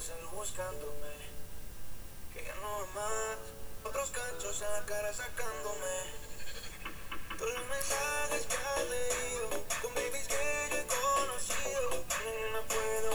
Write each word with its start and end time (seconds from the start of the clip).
celu 0.00 0.28
buscándome. 0.30 1.14
Que 2.32 2.44
ya 2.44 2.54
no 2.56 2.86
más. 2.94 3.38
Otros 3.84 4.10
cachos 4.10 4.62
en 4.62 4.72
la 4.72 4.84
cara 4.86 5.12
sacándome. 5.12 5.96
Todos 7.36 7.54
los 7.54 7.66
mensajes 7.68 8.46
que 8.46 8.56
has 8.56 8.90
leído. 8.90 9.48
Con 9.82 9.94
babies 9.94 10.28
que 10.28 10.68
yo 10.70 10.76
he 10.78 10.86
conocido. 10.86 11.90
No 12.52 12.62
puedo 12.66 13.07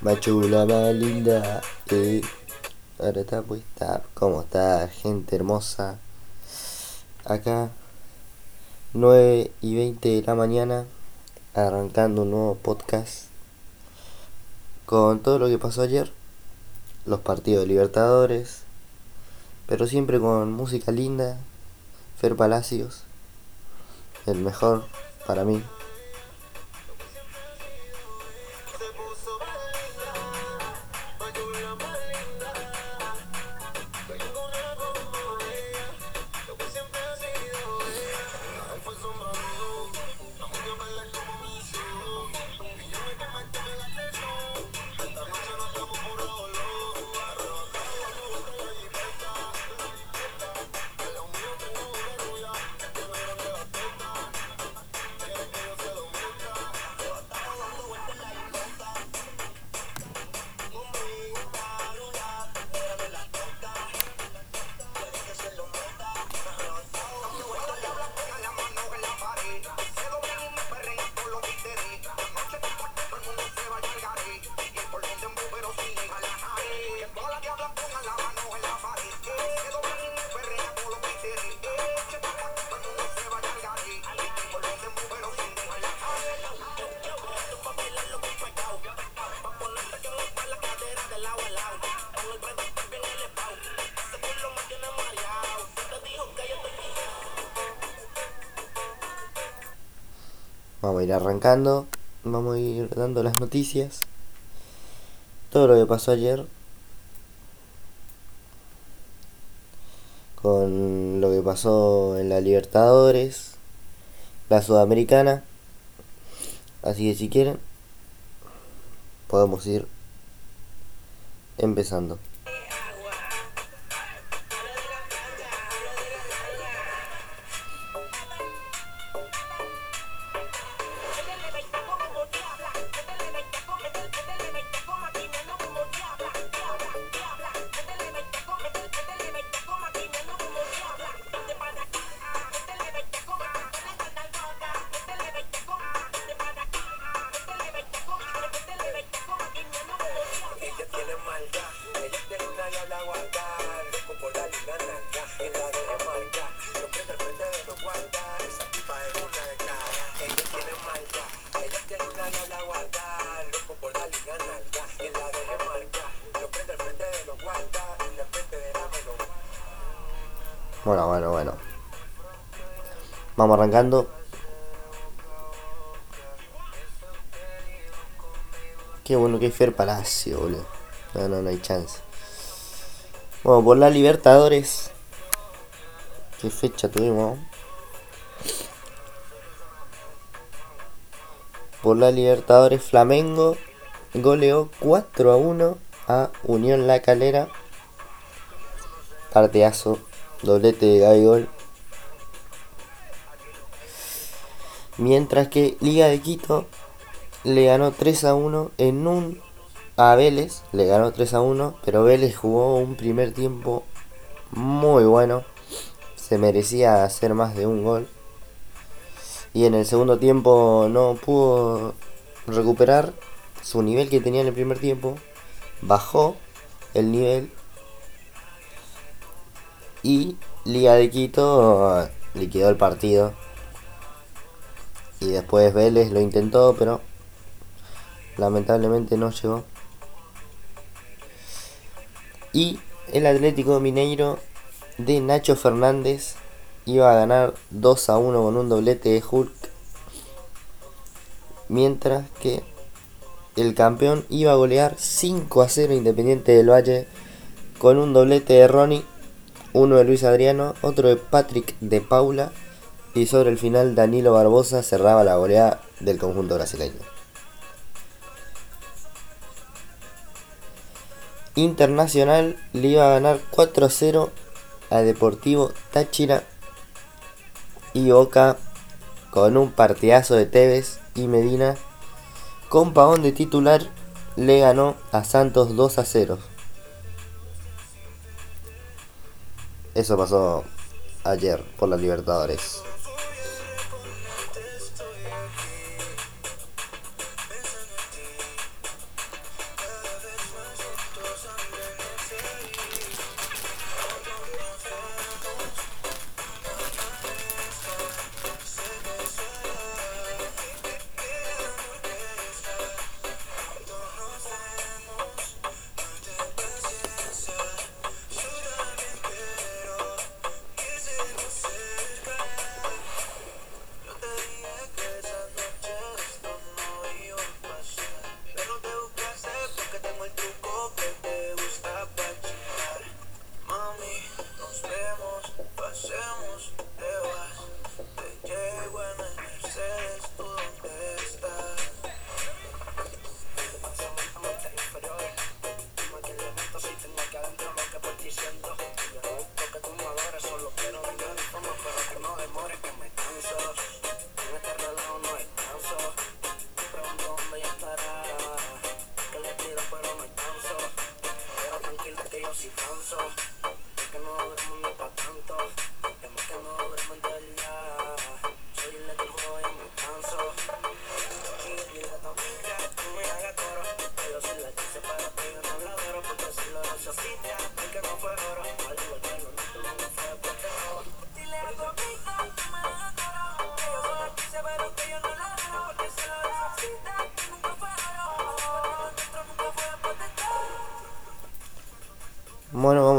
Más 0.00 0.20
chula, 0.20 0.64
más 0.64 0.94
linda. 0.94 1.60
eh. 1.90 2.22
Ahora 3.00 3.20
está 3.20 3.42
puesta. 3.42 4.02
¿Cómo 4.14 4.42
está, 4.42 4.86
gente 4.88 5.34
hermosa? 5.34 5.98
Acá, 7.24 7.70
9 8.92 9.50
y 9.60 9.74
20 9.74 10.08
de 10.08 10.22
la 10.22 10.36
mañana, 10.36 10.86
arrancando 11.52 12.22
un 12.22 12.30
nuevo 12.30 12.54
podcast 12.54 13.24
con 14.86 15.20
todo 15.20 15.40
lo 15.40 15.48
que 15.48 15.58
pasó 15.58 15.82
ayer, 15.82 16.12
los 17.04 17.18
partidos 17.20 17.66
Libertadores, 17.66 18.62
pero 19.66 19.88
siempre 19.88 20.20
con 20.20 20.52
música 20.52 20.92
linda. 20.92 21.38
Fer 22.18 22.36
Palacios, 22.36 23.02
el 24.26 24.38
mejor 24.38 24.86
para 25.26 25.44
mí. 25.44 25.62
Ir 101.08 101.14
arrancando, 101.14 101.86
vamos 102.22 102.56
a 102.56 102.58
ir 102.58 102.90
dando 102.90 103.22
las 103.22 103.38
noticias, 103.38 104.02
todo 105.50 105.66
lo 105.66 105.74
que 105.74 105.86
pasó 105.86 106.12
ayer, 106.12 106.46
con 110.34 111.22
lo 111.22 111.30
que 111.30 111.40
pasó 111.40 112.18
en 112.18 112.28
la 112.28 112.42
Libertadores, 112.42 113.52
la 114.50 114.60
Sudamericana, 114.60 115.42
así 116.82 117.10
que 117.10 117.16
si 117.16 117.30
quieren, 117.30 117.58
podemos 119.28 119.66
ir 119.66 119.88
empezando. 121.56 122.18
Bueno, 170.84 171.08
bueno, 171.08 171.30
bueno. 171.30 171.54
Vamos 173.36 173.58
arrancando. 173.58 174.08
Qué 179.04 179.16
bueno 179.16 179.38
que 179.38 179.46
es 179.46 179.54
Fer 179.54 179.74
Palacio, 179.74 180.38
boludo. 180.38 180.66
No, 181.14 181.28
no, 181.28 181.42
no 181.42 181.48
hay 181.48 181.60
chance. 181.60 182.00
Bueno, 183.42 183.64
por 183.64 183.76
la 183.78 183.90
Libertadores. 183.90 184.90
¿Qué 186.40 186.50
fecha 186.50 186.88
tuvimos? 186.88 187.38
Por 191.82 191.96
la 191.96 192.10
Libertadores, 192.10 192.82
Flamengo 192.82 193.56
goleó 194.14 194.68
4 194.80 195.32
a 195.32 195.36
1 195.36 195.78
a 196.08 196.30
Unión 196.44 196.86
La 196.86 197.00
Calera. 197.00 197.48
Partidazo, 199.32 199.98
doblete 200.42 200.86
de 200.86 200.98
Gabigol. 200.98 201.48
Mientras 204.96 205.48
que 205.48 205.76
Liga 205.80 206.06
de 206.06 206.20
Quito 206.20 206.66
le 207.44 207.66
ganó 207.66 207.92
3 207.92 208.24
a 208.24 208.34
1 208.34 208.70
en 208.78 209.06
un 209.06 209.40
a 209.96 210.14
Vélez, 210.14 210.62
le 210.72 210.86
ganó 210.86 211.12
3 211.12 211.34
a 211.34 211.40
1, 211.40 211.76
pero 211.84 212.04
Vélez 212.04 212.36
jugó 212.36 212.76
un 212.76 212.96
primer 212.96 213.32
tiempo 213.32 213.84
muy 214.50 215.04
bueno. 215.04 215.44
Se 216.16 216.38
merecía 216.38 217.04
hacer 217.04 217.34
más 217.34 217.54
de 217.56 217.66
un 217.66 217.84
gol. 217.84 218.08
Y 219.54 219.64
en 219.64 219.74
el 219.74 219.86
segundo 219.86 220.18
tiempo 220.18 220.88
no 220.90 221.14
pudo 221.14 221.94
recuperar 222.46 223.12
su 223.62 223.82
nivel 223.82 224.08
que 224.08 224.20
tenía 224.20 224.40
en 224.42 224.48
el 224.48 224.52
primer 224.52 224.78
tiempo. 224.78 225.16
Bajó 225.82 226.36
el 226.94 227.10
nivel. 227.10 227.50
Y 230.02 230.36
Liga 230.64 230.94
de 230.94 231.10
Quito 231.10 232.08
liquidó 232.34 232.68
el 232.68 232.76
partido. 232.76 233.32
Y 235.20 235.30
después 235.30 235.74
Vélez 235.74 236.12
lo 236.12 236.20
intentó, 236.20 236.76
pero 236.78 237.00
lamentablemente 238.36 239.16
no 239.16 239.30
llegó. 239.30 239.64
Y 242.52 242.78
el 243.12 243.26
Atlético 243.26 243.80
Mineiro 243.80 244.38
de 244.98 245.20
Nacho 245.20 245.56
Fernández 245.56 246.36
iba 246.86 247.10
a 247.10 247.14
ganar 247.14 247.54
2 247.70 248.10
a 248.10 248.18
1 248.18 248.42
con 248.42 248.56
un 248.56 248.68
doblete 248.68 249.10
de 249.10 249.22
Hulk. 249.28 249.52
Mientras 251.68 252.24
que 252.40 252.62
el 253.56 253.74
campeón 253.74 254.24
iba 254.30 254.52
a 254.52 254.56
golear 254.56 254.94
5 254.96 255.62
a 255.62 255.68
0 255.68 255.92
Independiente 255.92 256.52
del 256.52 256.70
Valle 256.70 257.06
con 257.78 257.98
un 257.98 258.12
doblete 258.12 258.54
de 258.54 258.68
Ronnie, 258.68 259.04
uno 259.72 259.96
de 259.96 260.04
Luis 260.04 260.24
Adriano, 260.24 260.74
otro 260.82 261.08
de 261.08 261.16
Patrick 261.16 261.74
de 261.80 262.00
Paula 262.00 262.52
y 263.14 263.26
sobre 263.26 263.50
el 263.50 263.58
final 263.58 263.94
Danilo 263.94 264.32
Barbosa 264.32 264.82
cerraba 264.82 265.24
la 265.24 265.36
goleada 265.36 265.80
del 266.00 266.18
conjunto 266.18 266.54
brasileño. 266.54 267.00
Internacional 271.54 272.56
le 272.72 272.88
iba 272.88 273.06
a 273.06 273.10
ganar 273.14 273.40
4 273.50 273.86
a 273.86 273.90
0 273.90 274.30
a 274.90 274.98
Deportivo 274.98 275.72
Táchira 275.92 276.44
y 277.92 278.10
Boca 278.10 278.56
con 279.30 279.56
un 279.56 279.72
partidazo 279.72 280.34
de 280.34 280.46
Tevez 280.46 281.00
y 281.14 281.26
Medina 281.26 281.76
con 282.68 282.94
Pavón 282.94 283.22
de 283.22 283.32
titular 283.32 283.82
le 284.36 284.60
ganó 284.60 284.94
a 285.10 285.24
Santos 285.24 285.74
2 285.74 285.98
a 285.98 286.04
0. 286.04 286.38
Eso 289.94 290.16
pasó 290.16 290.64
ayer 291.24 291.62
por 291.78 291.88
la 291.88 291.96
Libertadores. 291.96 292.82
vemos. 336.28 336.97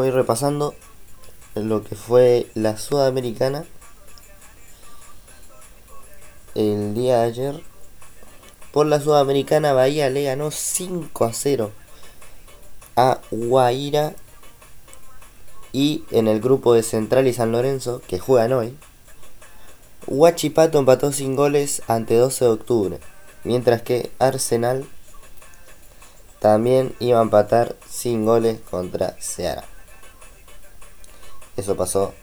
Ir 0.09 0.15
repasando 0.15 0.75
lo 1.55 1.83
que 1.83 1.95
fue 1.95 2.47
la 2.53 2.77
Sudamericana 2.77 3.65
el 6.55 6.93
día 6.93 7.19
de 7.19 7.23
ayer. 7.23 7.63
Por 8.71 8.85
la 8.85 8.99
Sudamericana, 8.99 9.73
Bahía 9.73 10.09
le 10.09 10.23
ganó 10.23 10.51
5 10.51 11.25
a 11.25 11.33
0 11.33 11.71
a 12.95 13.19
Guaira. 13.31 14.13
Y 15.71 16.03
en 16.11 16.27
el 16.27 16.41
grupo 16.41 16.73
de 16.73 16.81
Central 16.81 17.27
y 17.27 17.33
San 17.33 17.51
Lorenzo, 17.51 18.01
que 18.07 18.17
juegan 18.17 18.53
hoy, 18.53 18.75
Huachipato 20.07 20.79
empató 20.79 21.11
sin 21.11 21.35
goles 21.35 21.83
ante 21.87 22.15
12 22.15 22.45
de 22.45 22.51
octubre. 22.51 22.99
Mientras 23.43 23.83
que 23.83 24.11
Arsenal 24.17 24.85
también 26.39 26.95
iba 26.99 27.19
a 27.19 27.23
empatar 27.23 27.75
sin 27.87 28.25
goles 28.25 28.59
contra 28.69 29.15
Ceará. 29.19 29.65
Eso 31.59 31.75
pasó 31.75 32.13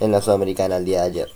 en 0.00 0.10
la 0.10 0.20
Sudamericana 0.20 0.78
el 0.78 0.84
día 0.84 1.02
de 1.02 1.06
ayer. 1.06 1.35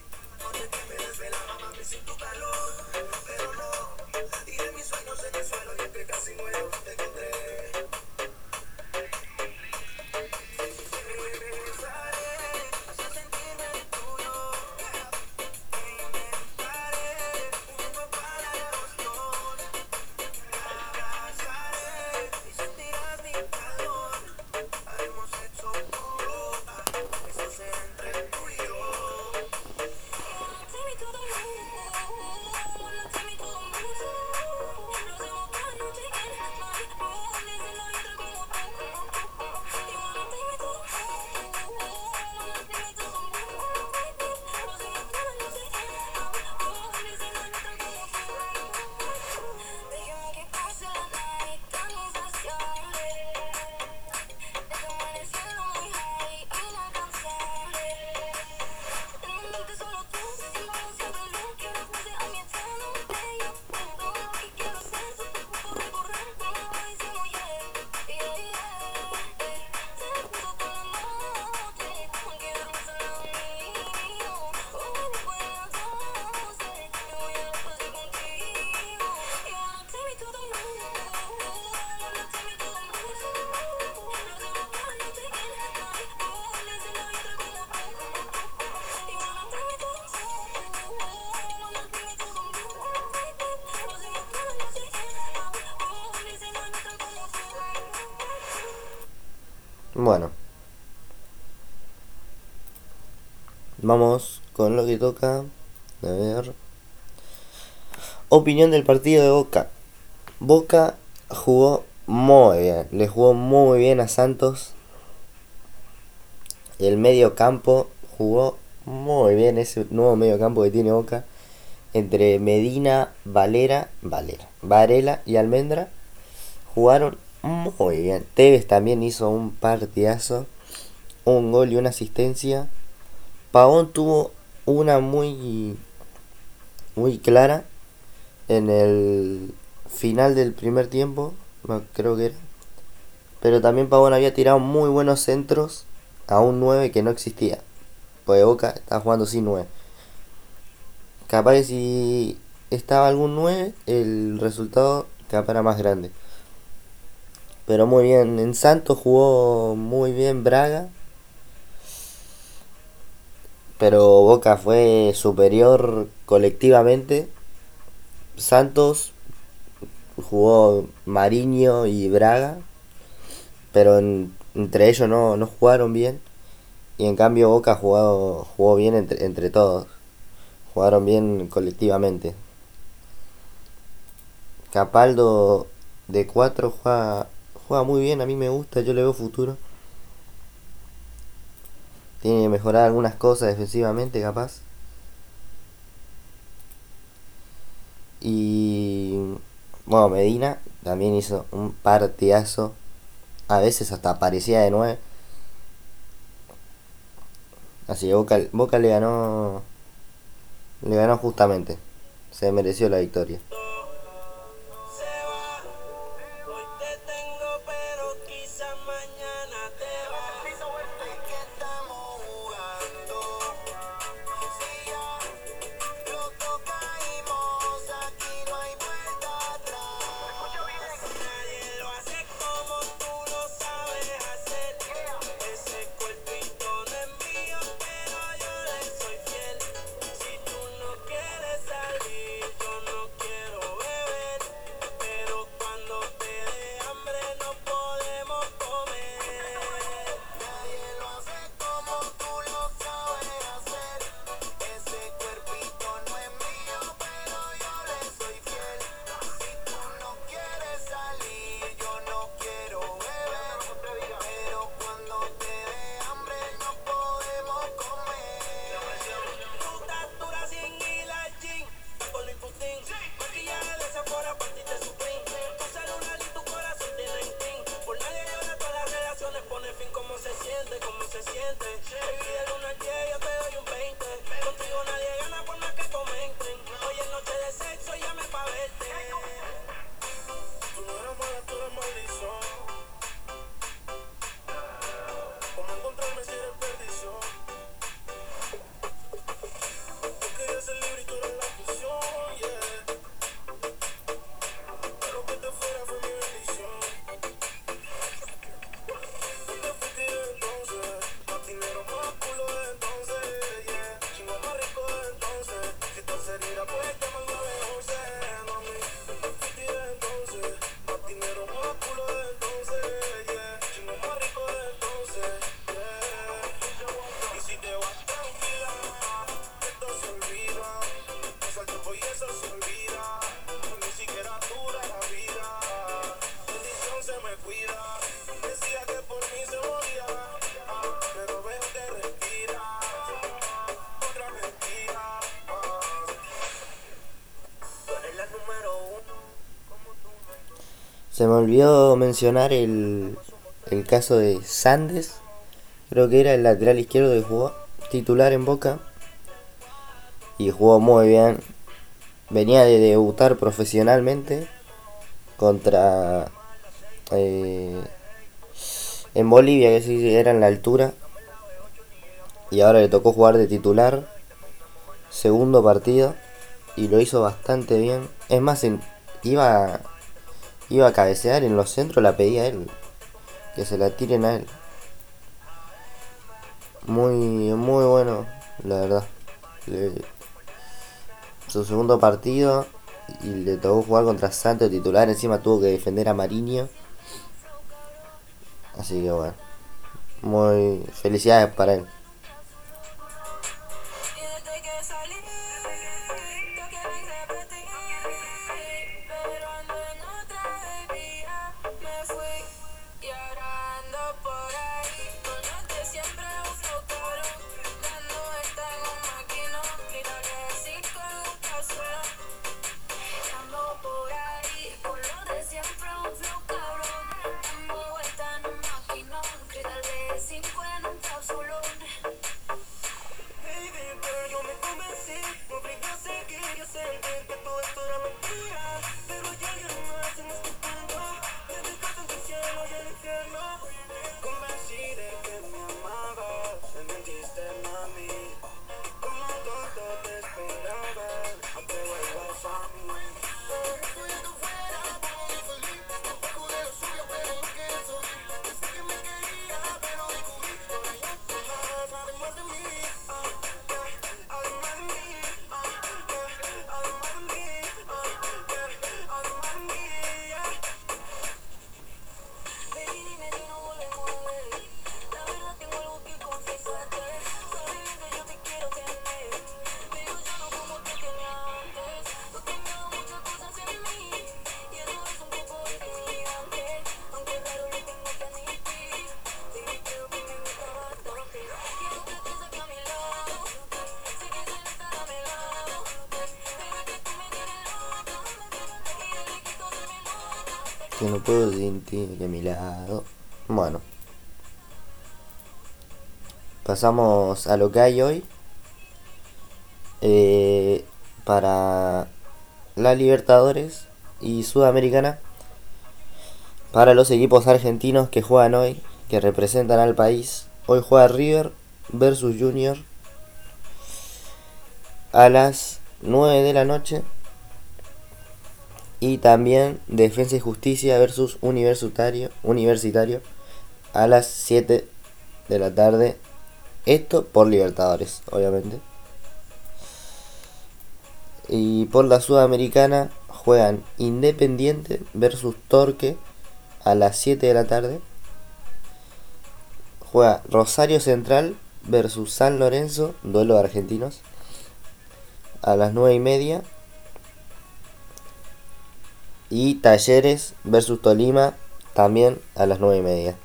Bueno. 100.02 100.30
Vamos 103.82 104.40
con 104.54 104.74
lo 104.74 104.86
que 104.86 104.96
toca. 104.96 105.44
A 106.02 106.06
ver. 106.06 106.54
Opinión 108.30 108.70
del 108.70 108.82
partido 108.82 109.22
de 109.22 109.30
Boca. 109.30 109.68
Boca 110.38 110.96
jugó 111.28 111.84
muy 112.06 112.60
bien. 112.60 112.88
Le 112.92 113.08
jugó 113.08 113.34
muy 113.34 113.78
bien 113.78 114.00
a 114.00 114.08
Santos. 114.08 114.72
el 116.78 116.96
medio 116.96 117.34
campo 117.34 117.90
jugó 118.16 118.56
muy 118.86 119.34
bien 119.34 119.58
ese 119.58 119.86
nuevo 119.90 120.16
medio 120.16 120.38
campo 120.38 120.62
que 120.62 120.70
tiene 120.70 120.92
Boca 120.92 121.26
entre 121.92 122.38
Medina, 122.38 123.12
Valera, 123.26 123.90
Valera, 124.00 124.48
Varela 124.62 125.20
y 125.26 125.36
Almendra 125.36 125.90
jugaron 126.74 127.18
muy 127.42 128.02
bien. 128.02 128.26
Tevez 128.34 128.66
también 128.66 129.02
hizo 129.02 129.28
un 129.30 129.50
partidazo, 129.50 130.46
un 131.24 131.52
gol 131.52 131.72
y 131.72 131.76
una 131.76 131.90
asistencia. 131.90 132.68
Pavón 133.52 133.92
tuvo 133.92 134.32
una 134.66 135.00
muy 135.00 135.76
muy 136.94 137.18
clara 137.18 137.64
en 138.48 138.68
el 138.68 139.54
final 139.88 140.34
del 140.34 140.52
primer 140.52 140.88
tiempo, 140.88 141.34
creo 141.94 142.16
que 142.16 142.26
era. 142.26 142.34
Pero 143.40 143.60
también 143.60 143.88
Pavón 143.88 144.12
había 144.12 144.34
tirado 144.34 144.58
muy 144.58 144.90
buenos 144.90 145.20
centros 145.20 145.86
a 146.26 146.40
un 146.40 146.60
9 146.60 146.90
que 146.90 147.02
no 147.02 147.10
existía. 147.10 147.58
Porque 148.24 148.44
Boca 148.44 148.70
estaba 148.70 149.00
jugando 149.00 149.26
sin 149.26 149.44
9. 149.44 149.66
Capaz 151.26 151.52
que 151.52 151.64
si 151.64 152.38
estaba 152.70 153.08
algún 153.08 153.34
9, 153.34 153.72
el 153.86 154.38
resultado 154.40 155.06
capaz 155.30 155.52
era 155.52 155.62
más 155.62 155.78
grande. 155.78 156.10
Pero 157.66 157.86
muy 157.86 158.04
bien, 158.04 158.38
en 158.38 158.54
Santos 158.54 158.98
jugó 158.98 159.74
muy 159.76 160.12
bien 160.12 160.44
Braga. 160.44 160.88
Pero 163.78 164.04
Boca 164.22 164.56
fue 164.56 165.12
superior 165.14 166.08
colectivamente. 166.26 167.28
Santos 168.36 169.12
jugó 170.16 170.86
Mariño 171.06 171.86
y 171.86 172.08
Braga. 172.08 172.58
Pero 173.72 173.98
en- 173.98 174.34
entre 174.54 174.88
ellos 174.88 175.08
no, 175.08 175.36
no 175.36 175.46
jugaron 175.46 175.92
bien. 175.92 176.20
Y 176.98 177.06
en 177.06 177.16
cambio 177.16 177.50
Boca 177.50 177.76
jugó, 177.76 178.46
jugó 178.56 178.76
bien 178.76 178.94
entre, 178.96 179.24
entre 179.26 179.50
todos. 179.50 179.86
Jugaron 180.74 181.06
bien 181.06 181.48
colectivamente. 181.48 182.34
Capaldo 184.72 185.66
de 186.08 186.26
4 186.26 186.70
juega, 186.70 187.26
juega 187.70 187.84
muy 187.84 188.00
bien, 188.00 188.20
a 188.20 188.26
mí 188.26 188.34
me 188.34 188.48
gusta, 188.48 188.80
yo 188.80 188.92
le 188.92 189.02
veo 189.02 189.12
futuro. 189.12 189.56
Tiene 192.20 192.42
que 192.42 192.48
mejorar 192.48 192.86
algunas 192.86 193.14
cosas 193.14 193.50
defensivamente, 193.50 194.20
capaz. 194.20 194.62
Y 198.20 199.20
bueno, 199.86 200.08
Medina 200.08 200.58
también 200.82 201.14
hizo 201.14 201.46
un 201.52 201.72
partidazo. 201.72 202.74
A 203.46 203.60
veces 203.60 203.92
hasta 203.92 204.18
parecía 204.18 204.62
de 204.62 204.72
9. 204.72 204.98
Así 207.86 208.08
que 208.08 208.14
Boca, 208.14 208.40
Boca 208.50 208.80
le 208.80 208.88
ganó. 208.88 209.62
Le 210.82 210.96
ganó 210.96 211.16
justamente. 211.18 211.78
Se 212.32 212.50
mereció 212.50 212.88
la 212.88 212.98
victoria. 212.98 213.38
Se 351.20 351.26
me 351.26 351.34
olvidó 351.34 351.96
mencionar 351.96 352.50
el, 352.50 353.18
el 353.70 353.86
caso 353.86 354.16
de 354.16 354.42
Sandes. 354.42 355.16
Creo 355.90 356.08
que 356.08 356.18
era 356.18 356.32
el 356.32 356.44
lateral 356.44 356.78
izquierdo 356.78 357.12
que 357.12 357.20
jugó 357.20 357.52
titular 357.90 358.32
en 358.32 358.46
Boca. 358.46 358.78
Y 360.38 360.50
jugó 360.50 360.80
muy 360.80 361.08
bien. 361.08 361.40
Venía 362.30 362.64
de 362.64 362.78
debutar 362.78 363.36
profesionalmente 363.36 364.48
contra... 365.36 366.30
eh, 367.10 367.84
en 369.14 369.28
Bolivia, 369.28 369.68
que 369.68 369.82
sí 369.82 370.14
era 370.14 370.30
en 370.30 370.40
la 370.40 370.46
altura. 370.46 370.94
Y 372.50 372.62
ahora 372.62 372.78
le 372.78 372.88
tocó 372.88 373.12
jugar 373.12 373.36
de 373.36 373.46
titular. 373.46 374.08
Segundo 375.10 375.62
partido. 375.62 376.14
Y 376.76 376.88
lo 376.88 376.98
hizo 376.98 377.20
bastante 377.20 377.78
bien. 377.78 378.08
Es 378.30 378.40
más, 378.40 378.64
iba 379.22 379.80
iba 380.70 380.86
a 380.86 380.92
cabecear 380.92 381.44
en 381.44 381.56
los 381.56 381.70
centros, 381.70 382.02
la 382.02 382.16
pedía 382.16 382.46
él. 382.46 382.70
Que 383.54 383.66
se 383.66 383.76
la 383.76 383.90
tiren 383.90 384.24
a 384.24 384.36
él. 384.36 384.46
Muy, 386.86 387.14
muy 387.14 387.84
bueno, 387.84 388.26
la 388.64 388.80
verdad. 388.80 389.04
Su 391.48 391.64
segundo 391.64 391.98
partido 391.98 392.66
y 393.22 393.28
le 393.28 393.56
tocó 393.56 393.82
jugar 393.82 394.04
contra 394.04 394.30
Santos 394.30 394.70
titular. 394.70 395.08
Encima 395.08 395.40
tuvo 395.40 395.60
que 395.60 395.66
defender 395.66 396.08
a 396.08 396.14
Mariño. 396.14 396.68
Así 398.78 399.02
que 399.02 399.10
bueno. 399.10 399.34
Muy 400.22 400.84
felicidades 400.92 401.52
para 401.54 401.74
él. 401.74 401.86
Que 501.00 501.06
no 501.06 501.18
puedo 501.24 501.50
sentir 501.50 502.22
a 502.22 502.28
mi 502.28 502.42
lado. 502.42 503.04
Bueno. 503.48 503.80
Pasamos 506.62 507.46
a 507.46 507.56
lo 507.56 507.72
que 507.72 507.80
hay 507.80 508.02
hoy. 508.02 508.22
Eh, 510.02 510.84
para 511.24 512.06
la 512.76 512.94
Libertadores 512.94 513.86
y 514.20 514.42
Sudamericana. 514.42 515.18
Para 516.70 516.92
los 516.92 517.10
equipos 517.10 517.46
argentinos 517.46 518.10
que 518.10 518.20
juegan 518.20 518.54
hoy, 518.54 518.82
que 519.08 519.20
representan 519.20 519.80
al 519.80 519.94
país. 519.94 520.48
Hoy 520.66 520.84
juega 520.86 521.08
River 521.08 521.52
versus 521.88 522.36
Junior 522.38 522.76
a 525.12 525.30
las 525.30 525.80
9 526.02 526.42
de 526.42 526.52
la 526.52 526.66
noche. 526.66 527.02
También 529.20 529.80
Defensa 529.86 530.36
y 530.36 530.40
Justicia 530.40 530.98
versus 530.98 531.38
Universitario, 531.40 532.30
Universitario 532.42 533.20
a 533.92 534.06
las 534.06 534.26
7 534.26 534.86
de 535.48 535.58
la 535.58 535.74
tarde. 535.74 536.16
Esto 536.86 537.26
por 537.26 537.46
Libertadores, 537.46 538.22
obviamente. 538.30 538.80
Y 541.48 541.86
por 541.86 542.04
la 542.04 542.20
Sudamericana 542.20 543.10
juegan 543.28 543.84
Independiente 543.98 545.02
versus 545.12 545.56
Torque 545.68 546.16
a 546.84 546.94
las 546.94 547.18
7 547.18 547.46
de 547.46 547.54
la 547.54 547.64
tarde. 547.64 548.00
Juega 550.12 550.42
Rosario 550.48 551.00
Central 551.00 551.56
versus 551.82 552.32
San 552.32 552.58
Lorenzo, 552.58 553.14
duelo 553.22 553.54
de 553.54 553.60
argentinos, 553.60 554.20
a 555.62 555.76
las 555.76 555.92
9 555.92 556.14
y 556.14 556.20
media. 556.20 556.62
Y 559.50 559.74
Talleres 559.74 560.54
versus 560.64 561.02
Tolima 561.02 561.54
también 561.92 562.38
a 562.54 562.66
las 562.66 562.80
9 562.80 562.98
y 562.98 563.02
media. 563.02 563.36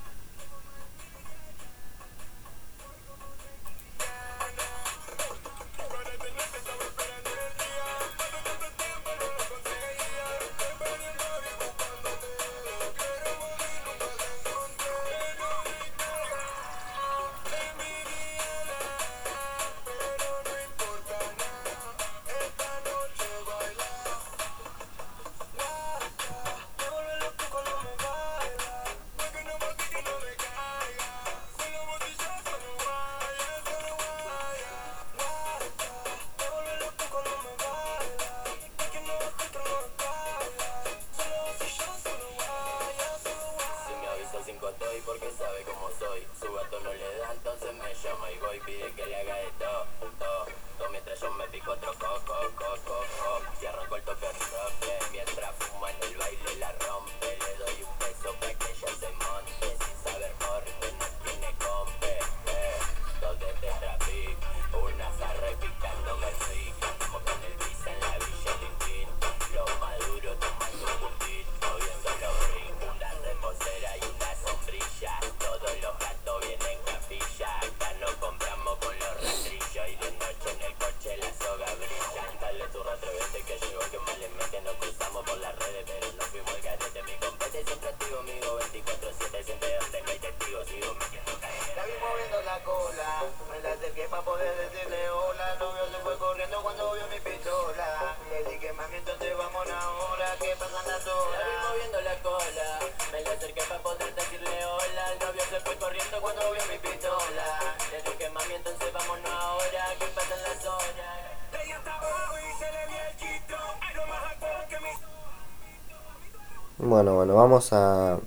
Me 93.86 93.92
la 93.92 94.02
acerqué 94.02 94.08
pa' 94.10 94.22
poder 94.22 94.54
decirle 94.58 95.10
hola. 95.10 95.56
Novio 95.60 95.86
se 95.92 95.98
fue 96.02 96.18
corriendo 96.18 96.58
cuando 96.62 96.94
vio 96.94 97.08
mi 97.08 97.20
pistola. 97.20 98.18
Le 98.32 98.52
dije, 98.52 98.74
mami, 98.74 98.96
entonces 98.96 99.38
vamos 99.38 99.70
ahora, 99.70 100.36
que 100.40 100.56
pasan 100.58 100.88
las 100.88 101.08
horas. 101.08 101.48
moviendo 101.70 102.02
la 102.02 102.16
cola, 102.24 102.80
me 103.12 103.22
le 103.22 103.30
acerqué 103.30 103.62
para 103.70 103.82
poder 103.84 104.16
decirle 104.16 104.66
hola. 104.66 105.14
El 105.14 105.20
novio 105.20 105.44
se 105.50 105.60
fue 105.60 105.76
corriendo 105.78 106.22
cuando 106.22 106.42
vio 106.52 106.62
mi 106.72 106.78
pistola. 106.80 107.76
Le 107.92 108.02
dije, 108.02 108.30
mami, 108.30 108.54
entonces 108.56 108.94
vámonos 108.94 109.32
ahora, 109.32 109.84
que 110.00 110.06
pasan 110.08 110.42
las 110.42 110.66
horas. 110.66 111.18
Ella 111.64 111.78
estaba 111.78 112.08
abajo 112.08 112.36
y 112.40 112.58
se 112.58 112.72
le 112.72 112.88
vio 112.88 113.02
el 113.06 113.18
chito. 113.18 113.58
No 113.96 114.08
más 114.08 114.24
alcohol 114.32 114.66
que 114.70 114.80
mi 114.80 114.90
Bueno, 116.90 117.14
bueno, 117.14 117.36
vamos 117.36 117.72
a, 117.72 118.18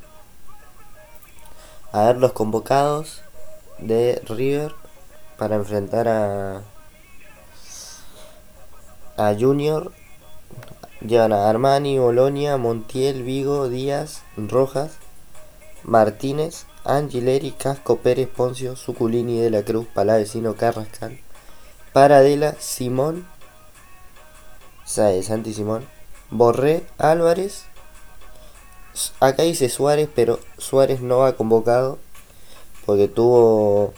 a 1.92 2.04
ver 2.06 2.16
los 2.16 2.32
convocados 2.32 3.22
de 3.78 4.22
River 4.26 4.74
para 5.38 5.56
enfrentar 5.56 6.08
a, 6.08 6.62
a 9.16 9.34
Junior. 9.38 9.92
Llevan 11.00 11.32
a 11.32 11.48
Armani, 11.48 11.98
Bolonia, 11.98 12.56
Montiel, 12.56 13.22
Vigo, 13.22 13.68
Díaz, 13.68 14.22
Rojas, 14.36 14.90
Martínez, 15.84 16.66
Angileri, 16.84 17.52
Casco, 17.52 17.98
Pérez, 17.98 18.28
Poncio, 18.28 18.74
Suculini, 18.74 19.38
De 19.38 19.50
la 19.50 19.62
Cruz, 19.62 19.86
Palavecino, 19.94 20.54
Carrascal, 20.56 21.20
Paradela, 21.92 22.56
Simón, 22.58 23.28
Sa- 24.84 25.22
Santi 25.22 25.54
Simón, 25.54 25.86
Borré, 26.30 26.84
Álvarez, 26.98 27.64
Acá 29.20 29.44
dice 29.44 29.68
Suárez, 29.68 30.08
pero 30.12 30.40
Suárez 30.56 31.00
no 31.00 31.18
va 31.18 31.34
convocado 31.34 32.00
porque 32.84 33.06
tuvo 33.06 33.94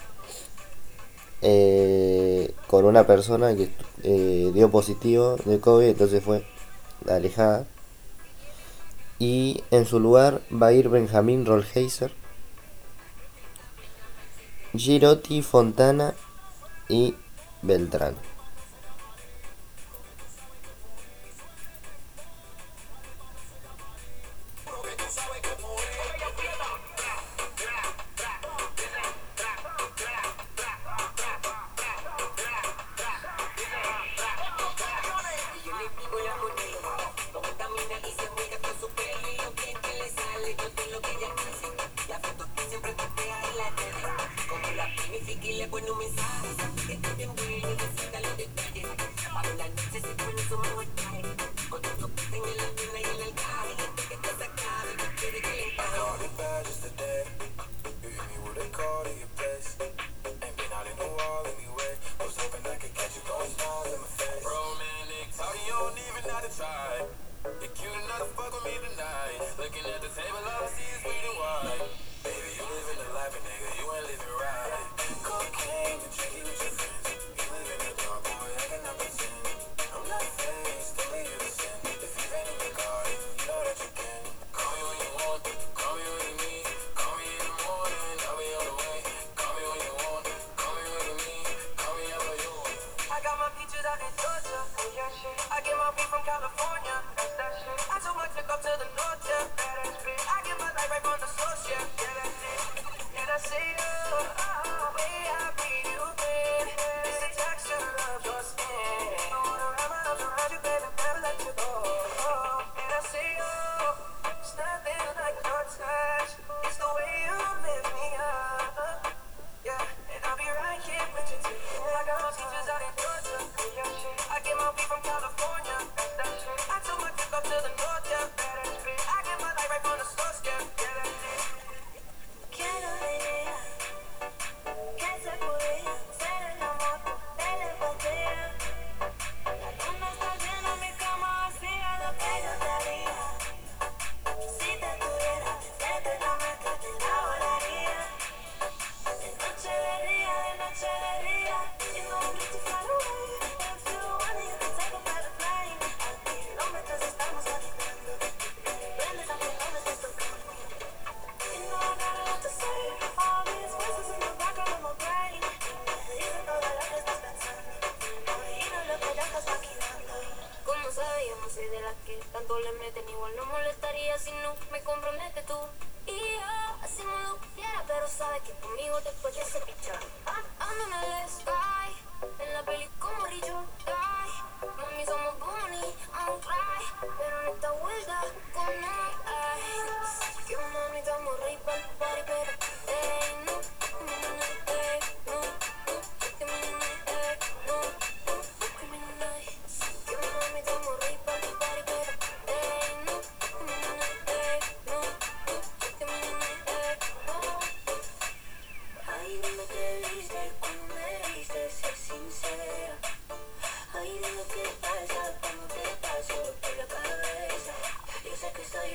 eh, 1.43 2.55
con 2.67 2.85
una 2.85 3.07
persona 3.07 3.55
que 3.55 3.71
eh, 4.03 4.51
dio 4.53 4.71
positivo 4.71 5.37
de 5.45 5.61
COVID, 5.61 5.89
entonces 5.89 6.23
fue 6.23 6.45
alejada. 7.09 7.67
Y 9.19 9.63
en 9.71 9.87
su 9.87 10.01
lugar 10.01 10.41
va 10.51 10.69
a 10.69 10.73
ir 10.73 10.89
Benjamín 10.89 11.45
Rollheiser, 11.45 12.13
Girotti, 14.75 15.43
Fontana 15.43 16.15
y 16.89 17.15
Beltrán. 17.63 18.15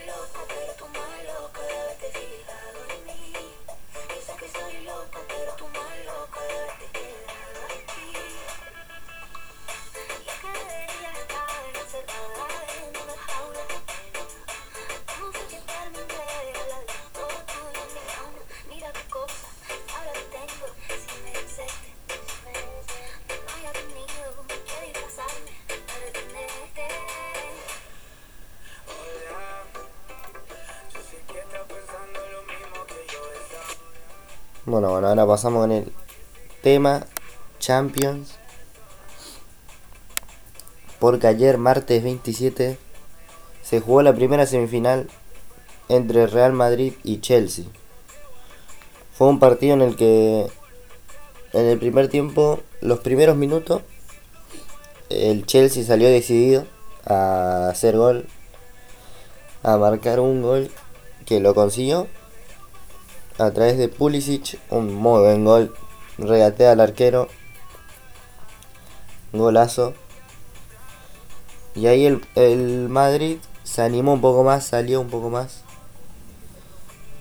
Loco, 0.06 0.46
pero 0.48 0.74
tú 0.78 0.86
más 0.88 1.24
loca 1.26 1.62
de 1.62 1.80
haberte 1.80 2.12
Bueno, 34.86 35.00
bueno, 35.00 35.08
ahora 35.08 35.26
pasamos 35.26 35.62
con 35.62 35.72
el 35.72 35.92
tema 36.62 37.08
Champions. 37.58 38.36
Porque 41.00 41.26
ayer, 41.26 41.58
martes 41.58 42.04
27, 42.04 42.78
se 43.64 43.82
jugó 43.82 44.04
la 44.04 44.14
primera 44.14 44.46
semifinal 44.46 45.10
entre 45.90 46.28
Real 46.28 46.54
Madrid 46.54 46.94
y 47.04 47.20
Chelsea. 47.20 47.66
Fue 49.12 49.28
un 49.28 49.40
partido 49.40 49.74
en 49.74 49.82
el 49.82 49.96
que 49.96 50.52
en 51.54 51.66
el 51.66 51.80
primer 51.80 52.08
tiempo, 52.08 52.60
los 52.82 53.00
primeros 53.00 53.36
minutos, 53.36 53.82
el 55.10 55.48
Chelsea 55.48 55.84
salió 55.84 56.10
decidido 56.10 56.68
a 57.08 57.70
hacer 57.70 57.98
gol, 57.98 58.28
a 59.64 59.78
marcar 59.78 60.20
un 60.20 60.44
gol 60.44 60.70
que 61.26 61.40
lo 61.40 61.56
consiguió 61.56 62.08
a 63.38 63.52
través 63.52 63.78
de 63.78 63.90
Pulisic, 63.90 64.60
un 64.70 64.94
muy 64.94 65.22
buen 65.22 65.46
gol, 65.46 65.74
regatea 66.18 66.72
al 66.72 66.80
arquero, 66.80 67.28
golazo. 69.34 69.94
Y 71.76 71.88
ahí 71.88 72.06
el, 72.06 72.26
el 72.36 72.88
Madrid 72.90 73.38
se 73.64 73.82
animó 73.82 74.14
un 74.14 74.22
poco 74.22 74.44
más, 74.44 74.66
salió 74.66 75.02
un 75.02 75.10
poco 75.10 75.30
más 75.30 75.66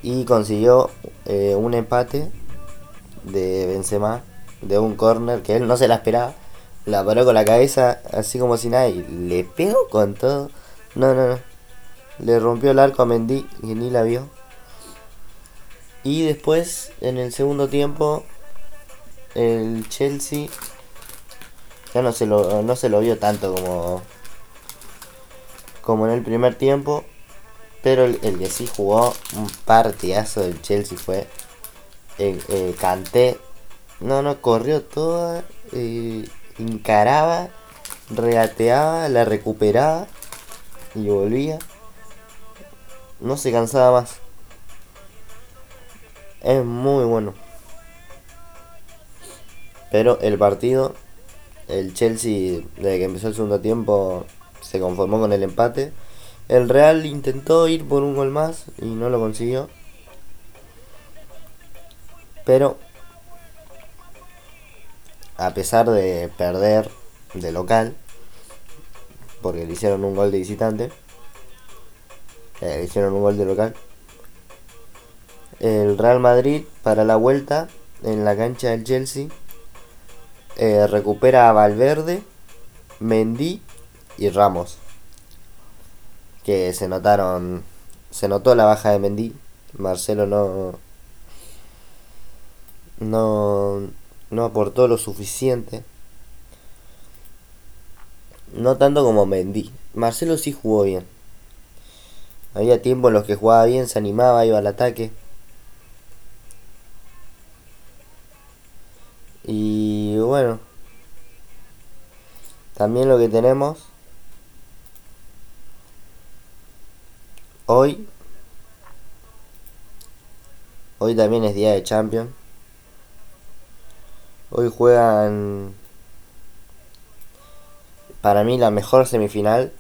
y 0.05 0.27
consiguió 0.27 0.91
eh, 1.25 1.55
un 1.57 1.73
empate 1.73 2.31
de 3.25 3.67
Benzema 3.67 4.23
de 4.61 4.79
un 4.79 4.97
corner 4.97 5.43
que 5.43 5.57
él 5.57 5.67
no 5.67 5.79
se 5.79 5.89
la 5.89 5.97
esperaba. 5.97 6.35
La 6.85 7.03
paró 7.03 7.25
con 7.25 7.35
la 7.35 7.47
cabeza 7.47 8.03
así 8.13 8.39
como 8.39 8.59
si 8.59 8.69
nada 8.69 8.87
y 8.89 9.03
le 9.03 9.45
pegó 9.45 9.89
con 9.89 10.15
todo. 10.15 10.51
No, 10.95 11.15
no, 11.15 11.29
no. 11.29 11.39
Le 12.19 12.39
rompió 12.39 12.71
el 12.71 12.79
arco 12.79 13.03
a 13.03 13.07
Mendy 13.07 13.47
y 13.63 13.75
ni 13.75 13.89
la 13.91 14.03
vio. 14.03 14.29
Y 16.05 16.23
después, 16.27 16.93
en 17.01 17.17
el 17.17 17.33
segundo 17.33 17.69
tiempo, 17.69 18.25
el 19.35 19.89
Chelsea 19.89 20.49
ya 21.95 22.03
no 22.03 22.13
se 22.13 22.27
lo, 22.27 22.63
no 22.63 22.77
se 22.77 22.91
lo 22.91 23.01
vio 23.01 23.19
tanto 23.19 23.55
como, 23.55 24.03
como 25.81 26.07
en 26.07 26.13
el 26.13 26.23
primer 26.23 26.57
tiempo. 26.57 27.05
Pero 27.83 28.05
el, 28.05 28.19
que 28.39 28.49
sí 28.49 28.67
jugó 28.67 29.15
un 29.37 29.49
partidazo 29.67 30.41
del 30.41 30.61
Chelsea 30.63 30.97
fue 30.97 31.27
el, 32.19 32.75
Kanté. 32.81 33.39
No, 34.01 34.23
no, 34.23 34.41
corrió 34.41 34.83
toda, 34.83 35.45
eh, 35.73 36.27
encaraba, 36.59 37.49
regateaba, 38.11 39.09
la 39.09 39.25
recuperaba 39.25 40.07
y 40.95 41.09
volvía. 41.09 41.59
No 43.21 43.37
se 43.37 43.53
cansaba 43.53 44.01
más. 44.01 44.24
Es 46.45 46.63
muy 46.63 47.05
bueno. 47.05 47.33
Pero 49.91 50.19
el 50.21 50.37
partido, 50.37 50.95
el 51.69 51.95
Chelsea, 51.95 52.61
desde 52.77 52.99
que 52.99 53.05
empezó 53.05 53.29
el 53.29 53.35
segundo 53.35 53.61
tiempo, 53.61 54.27
se 54.61 54.79
conformó 54.79 55.19
con 55.19 55.33
el 55.33 55.43
empate. 55.43 55.93
El 56.49 56.69
Real 56.69 57.07
intentó 57.07 57.67
ir 57.67 57.89
por 57.89 58.03
un 58.03 58.15
gol 58.15 58.31
más 58.31 58.67
y 58.77 58.85
no 58.85 59.09
lo 59.09 59.19
consiguió. 59.19 59.71
Pero, 62.45 62.77
a 65.39 65.55
pesar 65.55 65.89
de 65.89 66.31
perder 66.37 66.91
de 67.33 67.53
local, 67.53 67.97
porque 69.41 69.65
le 69.65 69.73
hicieron 69.73 70.05
un 70.05 70.15
gol 70.15 70.31
de 70.31 70.39
visitante, 70.39 70.93
eh, 72.61 72.77
le 72.79 72.85
hicieron 72.85 73.15
un 73.15 73.23
gol 73.23 73.39
de 73.39 73.47
local, 73.47 73.75
el 75.65 75.97
Real 75.97 76.21
Madrid 76.21 76.65
para 76.83 77.05
la 77.05 77.17
vuelta 77.17 77.69
en 78.03 78.27
la 78.27 78.37
cancha 78.37 78.69
del 78.69 78.85
Chelsea 78.85 79.29
eh, 80.57 80.87
recupera 80.87 81.49
a 81.49 81.53
Valverde, 81.53 82.23
Mendy 83.01 83.63
y 84.19 84.29
Ramos. 84.29 84.77
Que 86.45 86.75
se 86.75 86.87
notaron. 86.87 87.65
Se 88.11 88.29
notó 88.29 88.55
la 88.55 88.67
baja 88.67 88.91
de 88.91 88.99
Mendy. 88.99 89.35
Marcelo 89.79 90.27
no. 90.27 90.79
No. 93.01 93.89
No 94.31 94.45
aportó 94.45 94.87
lo 94.87 94.99
suficiente. 94.99 95.83
No 98.53 98.77
tanto 98.77 99.03
como 99.03 99.25
Mendy. 99.25 99.73
Marcelo 99.95 100.37
sí 100.37 100.53
jugó 100.53 100.83
bien. 100.83 101.07
Había 102.53 102.83
tiempo 102.83 103.09
en 103.09 103.15
los 103.15 103.25
que 103.25 103.35
jugaba 103.35 103.65
bien, 103.65 103.89
se 103.89 103.99
animaba, 103.99 104.45
iba 104.45 104.59
al 104.59 104.67
ataque. 104.67 105.11
Bueno, 110.35 110.59
también 112.77 113.09
lo 113.09 113.17
que 113.19 113.29
tenemos 113.29 113.79
hoy, 117.67 118.09
hoy 120.99 121.15
también 121.15 121.45
es 121.45 121.55
día 121.55 121.71
de 121.71 121.85
Champions. 121.85 122.31
Hoy 124.51 124.73
juegan 124.77 125.73
para 128.21 128.43
mí 128.43 128.59
la 128.59 128.73
mejor 128.73 129.07
semifinal, 129.07 129.73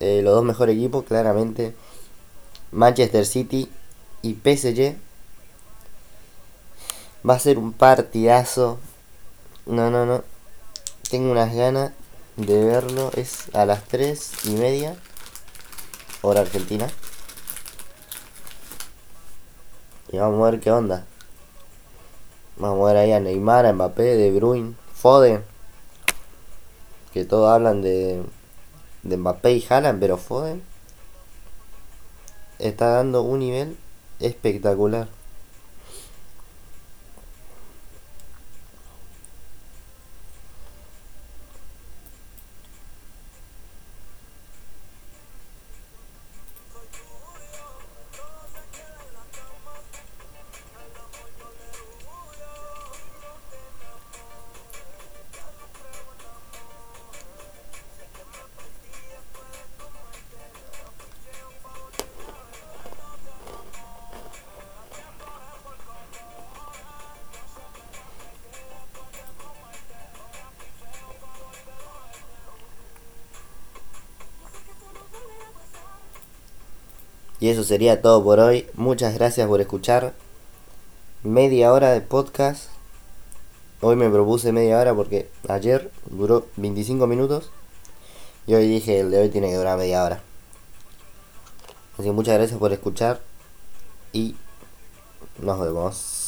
eh, 0.00 0.20
los 0.22 0.34
dos 0.34 0.44
mejores 0.44 0.76
equipos 0.76 1.04
claramente, 1.04 1.74
Manchester 2.70 3.24
City 3.24 3.72
y 4.20 4.34
PSG. 4.34 4.98
Va 7.26 7.36
a 7.36 7.38
ser 7.38 7.56
un 7.56 7.72
partidazo. 7.72 8.78
No, 9.68 9.90
no, 9.90 10.06
no. 10.06 10.24
Tengo 11.10 11.30
unas 11.30 11.54
ganas 11.54 11.92
de 12.36 12.64
verlo. 12.64 13.10
Es 13.14 13.54
a 13.54 13.66
las 13.66 13.84
3 13.84 14.46
y 14.46 14.50
media. 14.52 14.96
Hora 16.22 16.40
argentina. 16.40 16.88
Y 20.10 20.16
vamos 20.16 20.40
a 20.40 20.50
ver 20.52 20.60
qué 20.60 20.70
onda. 20.70 21.04
Vamos 22.56 22.80
a 22.80 22.92
ver 22.94 22.96
ahí 22.96 23.12
a 23.12 23.20
Neymar, 23.20 23.66
a 23.66 23.72
Mbappé, 23.74 24.16
De 24.16 24.32
Bruyne, 24.32 24.74
Foden. 24.94 25.44
Que 27.12 27.26
todos 27.26 27.50
hablan 27.50 27.82
de, 27.82 28.22
de 29.02 29.16
Mbappé 29.18 29.52
y 29.52 29.66
Haaland, 29.68 30.00
pero 30.00 30.16
Foden 30.16 30.62
está 32.58 32.88
dando 32.88 33.20
un 33.20 33.40
nivel 33.40 33.76
espectacular. 34.18 35.17
Y 77.40 77.48
eso 77.48 77.62
sería 77.62 78.02
todo 78.02 78.22
por 78.22 78.40
hoy. 78.40 78.66
Muchas 78.74 79.14
gracias 79.14 79.46
por 79.46 79.60
escuchar. 79.60 80.12
Media 81.22 81.72
hora 81.72 81.90
de 81.90 82.00
podcast. 82.00 82.64
Hoy 83.80 83.94
me 83.94 84.10
propuse 84.10 84.50
media 84.50 84.78
hora 84.78 84.92
porque 84.94 85.28
ayer 85.48 85.90
duró 86.10 86.46
25 86.56 87.06
minutos. 87.06 87.50
Y 88.46 88.54
hoy 88.54 88.66
dije 88.66 89.00
el 89.00 89.10
de 89.10 89.20
hoy 89.20 89.28
tiene 89.28 89.50
que 89.50 89.56
durar 89.56 89.78
media 89.78 90.02
hora. 90.02 90.20
Así 91.94 92.04
que 92.04 92.12
muchas 92.12 92.34
gracias 92.34 92.58
por 92.58 92.72
escuchar. 92.72 93.20
Y 94.12 94.34
nos 95.40 95.60
vemos. 95.60 96.27